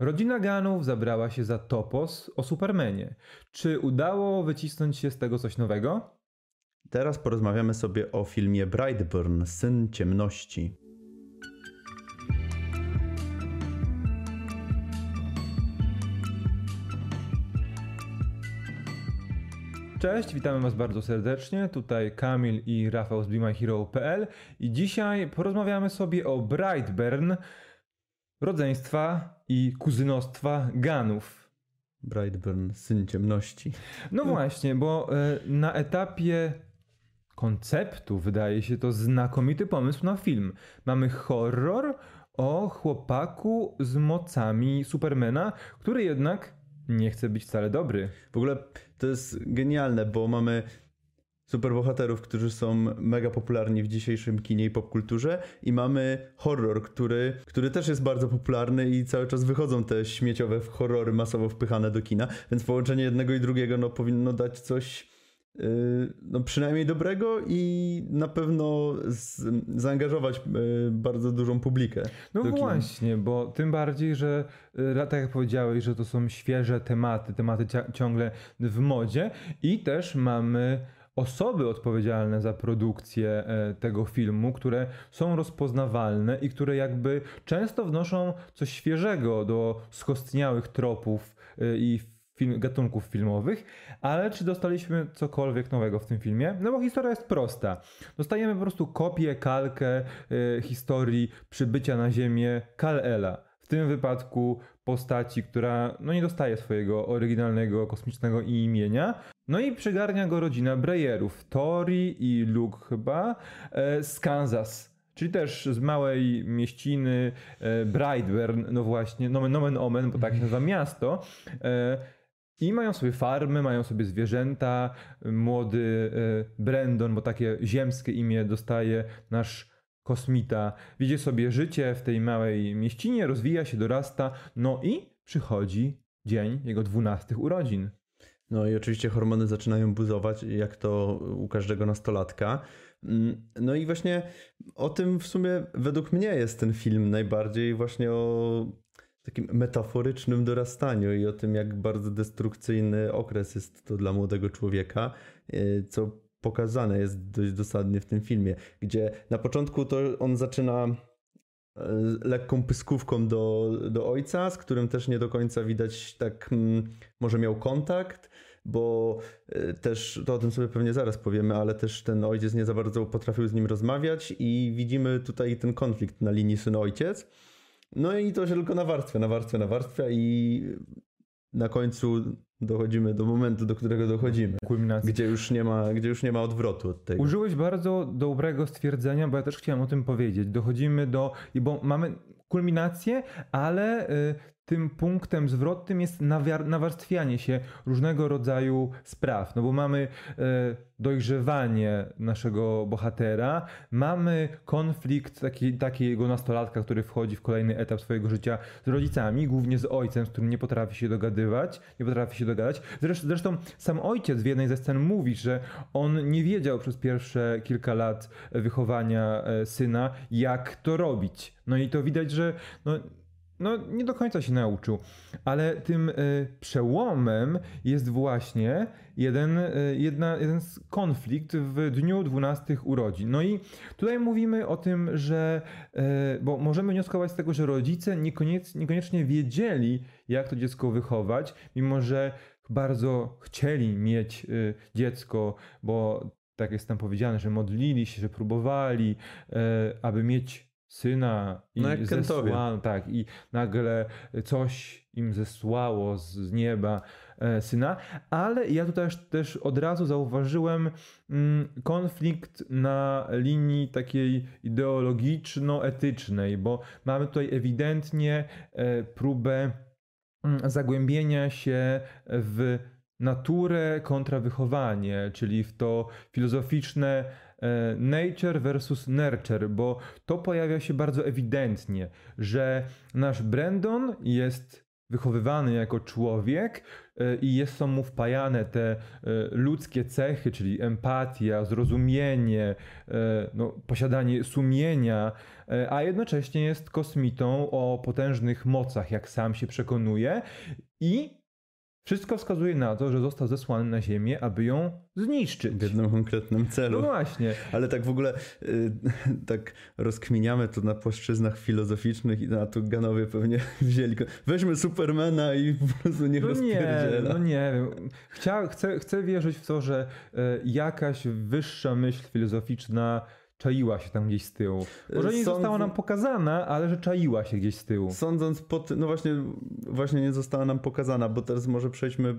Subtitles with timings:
[0.00, 3.14] Rodzina Ganów zabrała się za topos o Supermanie.
[3.50, 6.10] Czy udało wycisnąć się z tego coś nowego?
[6.90, 10.76] Teraz porozmawiamy sobie o filmie Brightburn, Syn Ciemności.
[20.00, 21.68] Cześć, witamy Was bardzo serdecznie.
[21.68, 24.26] Tutaj Kamil i Rafał z BeMyHero.pl
[24.60, 27.32] i dzisiaj porozmawiamy sobie o Brightburn,
[28.40, 31.48] rodzeństwa i kuzynostwa Ganów.
[32.02, 33.72] Brightburn, Syn Ciemności.
[34.12, 36.52] No właśnie, bo e, na etapie
[37.34, 40.52] konceptu wydaje się to znakomity pomysł na film.
[40.86, 41.98] Mamy horror
[42.34, 46.54] o chłopaku z mocami Supermana, który jednak
[46.88, 48.08] nie chce być wcale dobry.
[48.32, 48.56] W ogóle
[48.98, 50.62] to jest genialne, bo mamy
[51.48, 57.70] superbohaterów, którzy są mega popularni w dzisiejszym kinie i popkulturze i mamy horror, który, który
[57.70, 62.28] też jest bardzo popularny i cały czas wychodzą te śmieciowe horrory masowo wpychane do kina,
[62.50, 65.08] więc połączenie jednego i drugiego no, powinno dać coś
[65.54, 65.64] yy,
[66.22, 72.02] no, przynajmniej dobrego i na pewno z, zaangażować yy, bardzo dużą publikę.
[72.34, 74.44] No właśnie, bo tym bardziej, że
[74.78, 78.30] y, tak jak powiedziałeś, że to są świeże tematy, tematy ciągle
[78.60, 79.30] w modzie
[79.62, 80.86] i też mamy
[81.18, 88.32] osoby odpowiedzialne za produkcję e, tego filmu, które są rozpoznawalne i które jakby często wnoszą
[88.54, 92.00] coś świeżego do skostniałych tropów e, i
[92.36, 93.64] film, gatunków filmowych,
[94.00, 96.56] ale czy dostaliśmy cokolwiek nowego w tym filmie?
[96.60, 97.80] No bo historia jest prosta.
[98.16, 100.04] Dostajemy po prostu kopię, kalkę e,
[100.62, 103.48] historii przybycia na Ziemię Kal-Ela.
[103.60, 109.14] W tym wypadku postaci, która no nie dostaje swojego oryginalnego kosmicznego imienia.
[109.48, 113.36] No i przygarnia go rodzina Breyerów, Tori i Luke chyba
[113.72, 114.98] e, z Kansas.
[115.14, 120.40] Czyli też z małej mieściny e, Brightburn, no właśnie, nomen, nomen omen, bo tak się
[120.40, 121.22] nazywa miasto.
[121.64, 121.98] E,
[122.60, 124.94] I mają sobie farmy, mają sobie zwierzęta.
[125.24, 126.10] Młody
[126.58, 129.77] Brandon, bo takie ziemskie imię dostaje nasz
[130.08, 136.60] kosmita, widzi sobie życie w tej małej mieścinie, rozwija się, dorasta, no i przychodzi dzień
[136.64, 137.90] jego dwunastych urodzin.
[138.50, 142.62] No i oczywiście hormony zaczynają buzować, jak to u każdego nastolatka.
[143.04, 144.22] Mm, No i właśnie
[144.74, 148.66] o tym w sumie według mnie jest ten film najbardziej właśnie o
[149.22, 155.14] takim metaforycznym dorastaniu i o tym, jak bardzo destrukcyjny okres jest to dla młodego człowieka,
[155.52, 160.84] yy, co pokazane jest dość dosadnie w tym filmie, gdzie na początku to on zaczyna
[160.84, 160.94] e,
[162.24, 166.84] lekką pyskówką do, do ojca, z którym też nie do końca widać tak, mm,
[167.20, 168.30] może miał kontakt,
[168.64, 169.18] bo
[169.48, 172.74] e, też, to o tym sobie pewnie zaraz powiemy, ale też ten ojciec nie za
[172.74, 177.26] bardzo potrafił z nim rozmawiać i widzimy tutaj ten konflikt na linii syn-ojciec.
[177.96, 180.62] No i to się tylko nawarstwia, nawarstwia, nawarstwia i
[181.52, 182.24] na końcu
[182.60, 184.58] dochodzimy do momentu, do którego dochodzimy.
[184.64, 185.12] Kulminacja.
[185.12, 187.22] Gdzie już nie ma, gdzie już nie ma odwrotu od tego.
[187.22, 190.48] Użyłeś bardzo dobrego stwierdzenia, bo ja też chciałem o tym powiedzieć.
[190.48, 192.12] Dochodzimy do, i bo mamy
[192.48, 194.34] kulminację, ale y,
[194.68, 196.20] tym punktem zwrotnym jest
[196.64, 199.56] nawarstwianie się różnego rodzaju spraw.
[199.56, 200.08] No bo mamy
[200.38, 208.28] y, dojrzewanie naszego bohatera, mamy konflikt taki, takiego nastolatka, który wchodzi w kolejny etap swojego
[208.28, 212.46] życia z rodzicami, głównie z ojcem, z którym nie potrafi się dogadywać, nie potrafi się
[212.46, 212.82] dogadać.
[213.00, 215.60] Zresztą, zresztą sam ojciec w jednej ze scen mówi, że
[215.92, 221.54] on nie wiedział przez pierwsze kilka lat wychowania e, syna, jak to robić.
[221.66, 222.52] No i to widać, że
[222.84, 222.98] no,
[223.60, 224.98] no, nie do końca się nauczył,
[225.44, 226.14] ale tym y,
[226.60, 228.86] przełomem jest właśnie
[229.16, 230.60] jeden, y, jedna, jeden
[230.90, 233.30] konflikt w dniu 12 urodzin.
[233.30, 233.60] No i
[233.96, 235.62] tutaj mówimy o tym, że,
[235.96, 236.00] y,
[236.42, 242.00] bo możemy wnioskować z tego, że rodzice niekoniecznie, niekoniecznie wiedzieli, jak to dziecko wychować, mimo
[242.02, 242.32] że
[242.70, 244.46] bardzo chcieli mieć
[244.94, 249.16] dziecko, bo tak jest tam powiedziane, że modlili się, że próbowali,
[250.02, 254.06] aby mieć syna i No zesłano, tak, i nagle
[254.44, 257.02] coś im zesłało z, nieba
[257.38, 257.96] e, syna,
[258.30, 260.90] ale ja tutaj też, też od razu zauważyłem
[261.30, 269.70] mm, konflikt na linii takiej ideologiczno-etycznej, bo mamy tutaj ewidentnie e, próbę
[270.44, 272.78] mm, zagłębienia się w
[273.20, 277.24] naturę kontra wychowanie, czyli w to filozoficzne
[277.96, 286.00] nature versus nurture, bo to pojawia się bardzo ewidentnie, że nasz Brandon jest wychowywany jako
[286.00, 286.84] człowiek
[287.16, 288.96] e, i jest, są mu wpajane te e,
[289.50, 292.74] ludzkie cechy, czyli empatia, zrozumienie,
[293.08, 293.14] e,
[293.54, 295.32] no, posiadanie sumienia,
[295.90, 300.42] a jednocześnie jest kosmitą o potężnych mocach, jak sam się przekonuje
[301.00, 301.38] i
[302.08, 305.74] wszystko wskazuje na to, że został zesłany na Ziemię, aby ją zniszczyć.
[305.74, 307.00] W jednym konkretnym celu.
[307.00, 307.54] No właśnie.
[307.72, 308.92] Ale tak w ogóle y,
[309.46, 314.16] tak rozkminiamy to na płaszczyznach filozoficznych i na to Ganowie pewnie wzięli.
[314.46, 318.08] Weźmy Supermana i po prostu niech no nie, no nie wiem.
[318.28, 323.22] Chcia, chcę, chcę wierzyć w to, że y, jakaś wyższa myśl filozoficzna
[323.58, 324.86] czaiła się tam gdzieś z tyłu.
[325.14, 328.12] Może nie została nam pokazana, ale że czaiła się gdzieś z tyłu.
[328.12, 329.32] Sądząc po tym, no właśnie,
[329.86, 332.36] właśnie nie została nam pokazana, bo teraz może przejdźmy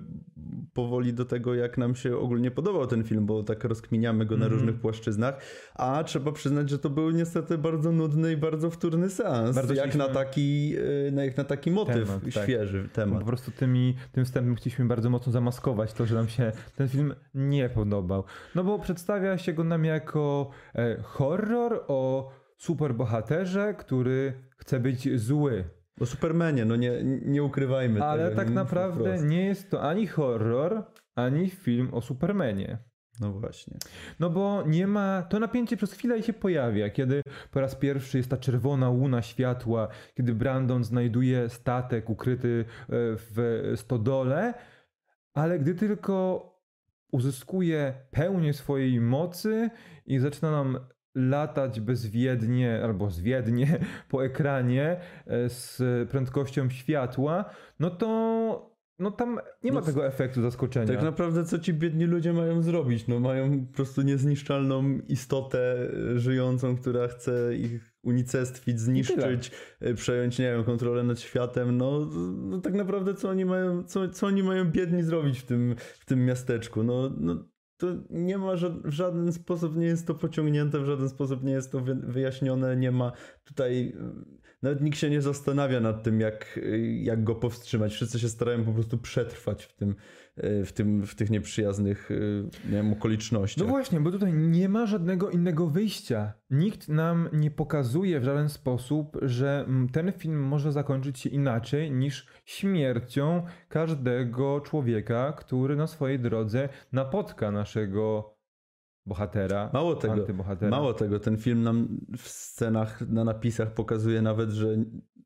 [0.73, 4.45] powoli do tego, jak nam się ogólnie podobał ten film, bo tak rozkminiamy go na
[4.45, 4.57] mm.
[4.57, 5.41] różnych płaszczyznach,
[5.75, 9.95] a trzeba przyznać, że to był niestety bardzo nudny i bardzo wtórny seans, bardzo jak,
[9.95, 10.75] na taki,
[11.17, 12.43] e, jak na taki motyw, temat, tak.
[12.43, 12.91] świeży tak.
[12.91, 13.19] temat.
[13.19, 17.13] Po prostu tymi, tym wstępem chcieliśmy bardzo mocno zamaskować to, że nam się ten film
[17.33, 18.23] nie podobał.
[18.55, 25.63] No bo przedstawia się go nam jako e, horror o superbohaterze, który chce być zły.
[25.99, 28.35] O Supermanie, no nie, nie ukrywajmy Ale tego.
[28.35, 30.83] Tak naprawdę nie jest to ani horror,
[31.15, 32.77] ani film o Supermanie.
[33.19, 33.77] No właśnie.
[34.19, 35.21] No bo nie ma.
[35.29, 39.87] To napięcie przez chwilę się pojawia, kiedy po raz pierwszy jest ta czerwona łuna światła,
[40.13, 44.53] kiedy Brandon znajduje statek ukryty e, w stodole,
[45.33, 46.45] ale gdy tylko
[47.11, 49.69] uzyskuje pełnię swojej mocy
[50.05, 50.79] i zaczyna nam
[51.15, 53.79] latać bezwiednie albo zwiednie
[54.09, 57.45] po ekranie e, z prędkością światła,
[57.79, 58.69] no to
[58.99, 60.87] no tam nie ma no, tego efektu zaskoczenia.
[60.87, 63.07] Tak naprawdę co ci biedni ludzie mają zrobić?
[63.07, 70.39] No mają po prostu niezniszczalną istotę e, żyjącą, która chce ich unicestwić, zniszczyć, e, przejąć,
[70.39, 71.77] nie wiem, kontrolę nad światem.
[71.77, 75.75] No, no tak naprawdę co oni mają, co, co oni mają biedni zrobić w tym,
[75.99, 76.83] w tym miasteczku?
[76.83, 77.35] No, no
[77.79, 78.53] to nie ma,
[78.83, 82.91] w żaden sposób nie jest to pociągnięte, w żaden sposób nie jest to wyjaśnione, nie
[82.91, 83.11] ma
[83.43, 83.95] tutaj,
[84.61, 86.59] nawet nikt się nie zastanawia nad tym, jak,
[87.01, 87.93] jak go powstrzymać.
[87.93, 89.95] Wszyscy się starają po prostu przetrwać w tym,
[90.39, 92.15] E, w, tym, w tych nieprzyjaznych e,
[92.69, 93.67] nie wiem, okolicznościach.
[93.67, 96.33] No właśnie, bo tutaj nie ma żadnego innego wyjścia.
[96.49, 102.27] Nikt nam nie pokazuje w żaden sposób, że ten film może zakończyć się inaczej niż
[102.45, 108.33] śmiercią każdego człowieka, który na swojej drodze napotka naszego
[109.09, 110.13] bohatera, mało tego,
[110.69, 114.67] Mało tego, ten film nam w scenach, na napisach pokazuje nawet, że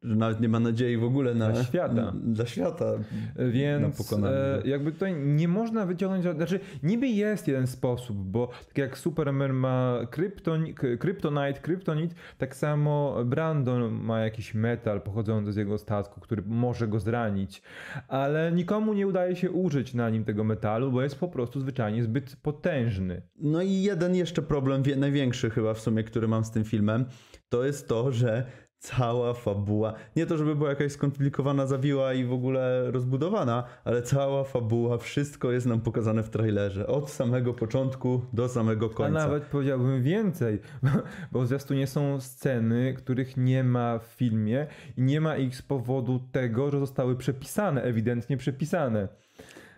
[0.04, 1.94] że nawet nie ma nadziei w ogóle na, dla świata.
[1.94, 2.86] Na, dla świata.
[3.52, 8.98] Więc e, jakby tutaj nie można wyciągnąć, znaczy niby jest jeden sposób, bo tak jak
[8.98, 10.66] Superman ma krypton,
[11.00, 17.00] kryptonite, kryptonit, tak samo Brandon ma jakiś metal pochodzący z jego statku, który może go
[17.00, 17.62] zranić,
[18.08, 22.04] ale nikomu nie udaje się użyć na nim tego metalu, bo jest po prostu zwyczajnie
[22.04, 23.22] zbyt potężny.
[23.40, 27.06] No i jeden jeszcze problem, największy chyba w sumie, który mam z tym filmem,
[27.50, 28.46] to jest to, że
[28.84, 34.44] cała fabuła, nie to żeby była jakaś skomplikowana, zawiła i w ogóle rozbudowana, ale cała
[34.44, 36.88] fabuła, wszystko jest nam pokazane w trailerze.
[36.88, 39.20] Od samego początku do samego końca.
[39.20, 40.60] A nawet powiedziałbym więcej,
[41.32, 46.20] bo zwiastunie są sceny, których nie ma w filmie i nie ma ich z powodu
[46.32, 49.08] tego, że zostały przepisane, ewidentnie przepisane.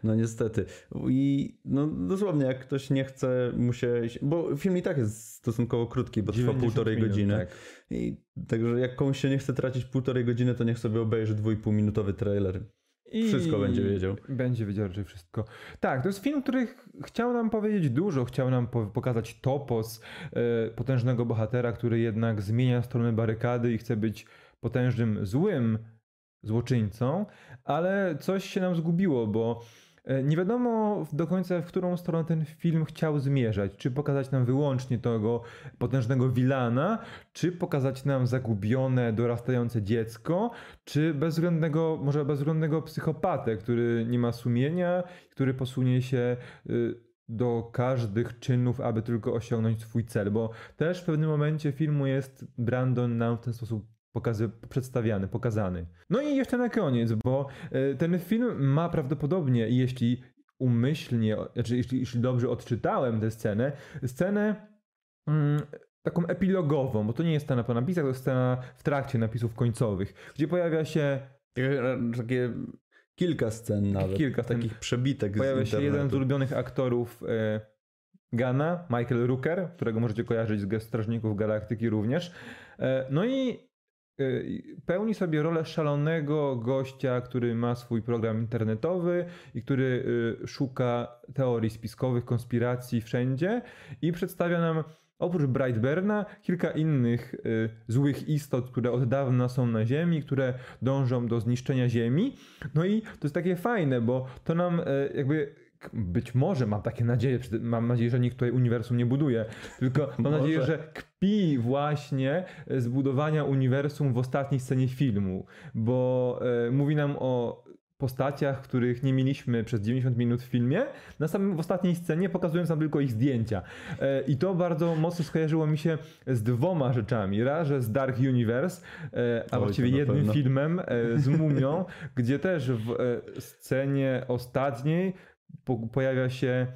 [0.06, 0.66] No niestety.
[1.10, 3.86] I no dosłownie, jak ktoś nie chce, musi.
[4.22, 7.38] Bo film i tak jest stosunkowo krótki, bo trwa półtorej minut, godziny.
[7.38, 7.48] Tak.
[7.90, 8.18] I
[8.48, 11.74] także jak komuś się nie chce tracić półtorej godziny, to niech sobie obejrzy dwój pół
[11.74, 12.64] minutowy trailer.
[13.12, 14.16] I wszystko będzie wiedział.
[14.30, 15.46] Będzie wiedział, że wszystko.
[15.80, 16.68] Tak, to jest film, który
[17.06, 18.26] chciał nam powiedzieć dużo.
[18.26, 20.02] Chciał nam pokazać topos
[20.34, 24.26] e, potężnego bohatera, który jednak zmienia stronę barykady i chce być
[24.60, 25.78] potężnym, złym
[26.44, 27.26] złoczyńcą,
[27.64, 29.62] ale coś się nam zgubiło, bo
[30.24, 33.72] nie wiadomo do końca, w którą stronę ten film chciał zmierzać.
[33.78, 35.42] Czy pokazać nam wyłącznie tego
[35.78, 37.00] potężnego wilana,
[37.34, 40.52] czy pokazać nam zagubione, dorastające dziecko,
[40.86, 46.38] czy bezwzględnego, może bezwzględnego psychopatę, który nie ma sumienia, który posunie się
[46.70, 52.08] y, do każdych czynów, aby tylko osiągnąć swój cel, bo też w pewnym momencie filmu
[52.08, 55.86] jest Brandon nam w ten sposób pokazy, przedstawiany, pokazany.
[56.10, 60.24] No i jeszcze na koniec, bo e, ten film ma prawdopodobnie, jeśli
[60.60, 63.72] umyślnie, znaczy jeśli, jeśli dobrze odczytałem tę scenę,
[64.06, 64.68] scenę
[65.28, 65.62] mm,
[66.02, 69.56] taką epilogową, bo to nie jest scena po napisach, to jest scena w trakcie napisów
[69.56, 71.20] końcowych, gdzie pojawia się
[72.18, 72.54] takie
[73.16, 77.76] kilka scen nawet, kilka takich przebitek Pojawia się jeden z ulubionych aktorów e,
[78.34, 82.32] Gana, Michael Rooker, którego możecie kojarzyć z Strażników Galaktyki również.
[82.80, 83.75] E, no i y,
[84.86, 90.04] pełni sobie rolę szalonego gościa, który ma swój program internetowy i który
[90.44, 93.62] y, szuka teorii spiskowych, konspiracji wszędzie
[94.02, 94.84] i przedstawia nam
[95.20, 101.28] oprócz Brightburna kilka innych y, złych istot, które od dawna są na Ziemi, które dążą
[101.28, 102.36] do zniszczenia Ziemi.
[102.76, 104.82] No i to jest takie fajne, bo to nam
[105.16, 109.46] jakby być może mam takie nadzieje, mam nadzieję, że nikt tutaj uniwersum nie buduje,
[109.80, 110.38] tylko mam Może.
[110.38, 112.44] nadzieję, że kpi właśnie
[112.78, 117.66] z budowania uniwersum w ostatniej scenie filmu, bo e, mówi nam o
[117.98, 120.86] postaciach, których nie mieliśmy przez 90 minut w filmie,
[121.20, 123.62] na samym w ostatniej scenie pokazując nam tylko ich zdjęcia.
[124.00, 127.44] E, I to bardzo mocno skojarzyło mi się z dwoma rzeczami.
[127.44, 128.82] Raz, że z Dark Universe,
[129.14, 130.34] e, a Oj, właściwie jednym pewno.
[130.34, 131.86] filmem e, z Mumią,
[132.18, 135.14] gdzie też w e, scenie ostatniej
[135.64, 136.68] po, pojawia się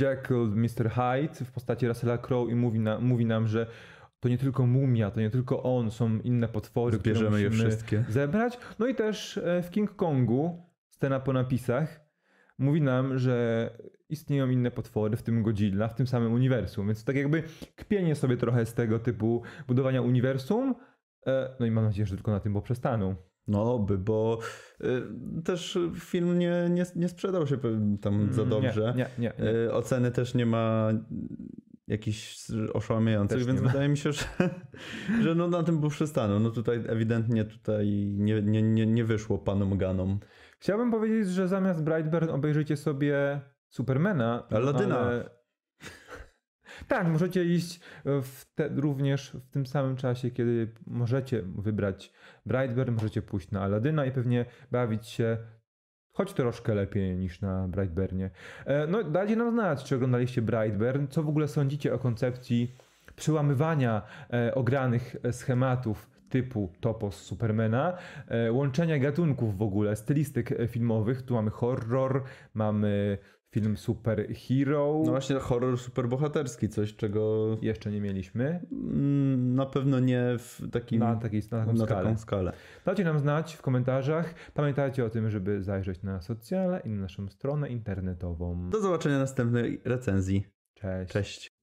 [0.00, 0.90] Jekyll, Mr.
[0.90, 3.66] Hyde w postaci Russella Crowe i mówi, na, mówi nam, że
[4.20, 7.68] to nie tylko mumia, to nie tylko on, są inne potwory, Zbierzemy które je musimy
[7.68, 8.04] wszystkie.
[8.08, 8.58] zebrać.
[8.78, 12.00] No i też e, w King Kongu, scena po napisach,
[12.58, 13.70] mówi nam, że
[14.08, 16.86] istnieją inne potwory, w tym Godzilla, w tym samym uniwersum.
[16.86, 17.42] Więc tak jakby
[17.76, 20.74] kpienie sobie trochę z tego typu budowania uniwersum.
[21.26, 23.14] E, No i mam nadzieję, że tylko na tym poprzestaną.
[23.48, 24.38] No by, bo
[24.80, 25.02] y,
[25.44, 27.58] też film nie, nie, nie sprzedał się
[28.00, 28.94] tam za Mm, dobrze.
[28.96, 29.44] Nie, nie, nie.
[29.44, 29.50] nie.
[29.66, 30.90] Y, Oceny też nie ma
[31.88, 34.24] jakichś oszałamiających, Też więc wydaje mi się, że,
[35.24, 36.38] że no na tym poprzestaną.
[36.40, 40.18] No tutaj ewidentnie tutaj nie, nie, nie, nie wyszło panom Ganom.
[40.58, 44.46] Chciałbym powiedzieć, że zamiast Brightburn obejrzyjcie sobie Supermana.
[44.50, 44.98] Aladyna.
[44.98, 45.30] ale-
[46.88, 52.12] Tak, możecie iść w te, również w tym samym czasie, kiedy możecie wybrać
[52.46, 55.36] Brightburn, możecie pójść na Aladyna i pewnie bawić się
[56.12, 58.30] choć troszkę lepiej niż na Brightburnie.
[58.66, 62.74] E, No, dajcie nam znać, czy oglądaliście Brightburn, co w ogóle sądzicie o koncepcji
[63.16, 64.02] przełamywania
[64.32, 67.96] e, ogranych e, schematów typu topos Supermana,
[68.28, 71.22] e, łączenia gatunków w ogóle, stylistyk e, filmowych.
[71.22, 73.18] Tu mamy horror, mamy
[73.54, 75.02] film superhero.
[75.04, 80.98] No właśnie horror superbohaterski, coś czego Jeszcze nie mieliśmy mm, na pewno nie w takim
[80.98, 82.02] na, takiej, na taką na skalę.
[82.04, 82.52] taką skalę.
[82.84, 84.34] Dajcie nam znać w komentarzach.
[84.54, 88.70] Pamiętajcie o tym, żeby zajrzeć na socjale i na naszą stronę internetową.
[88.70, 90.46] Do zobaczenia następnej recenzji.
[90.74, 91.12] Cześć.
[91.12, 91.53] Cześć.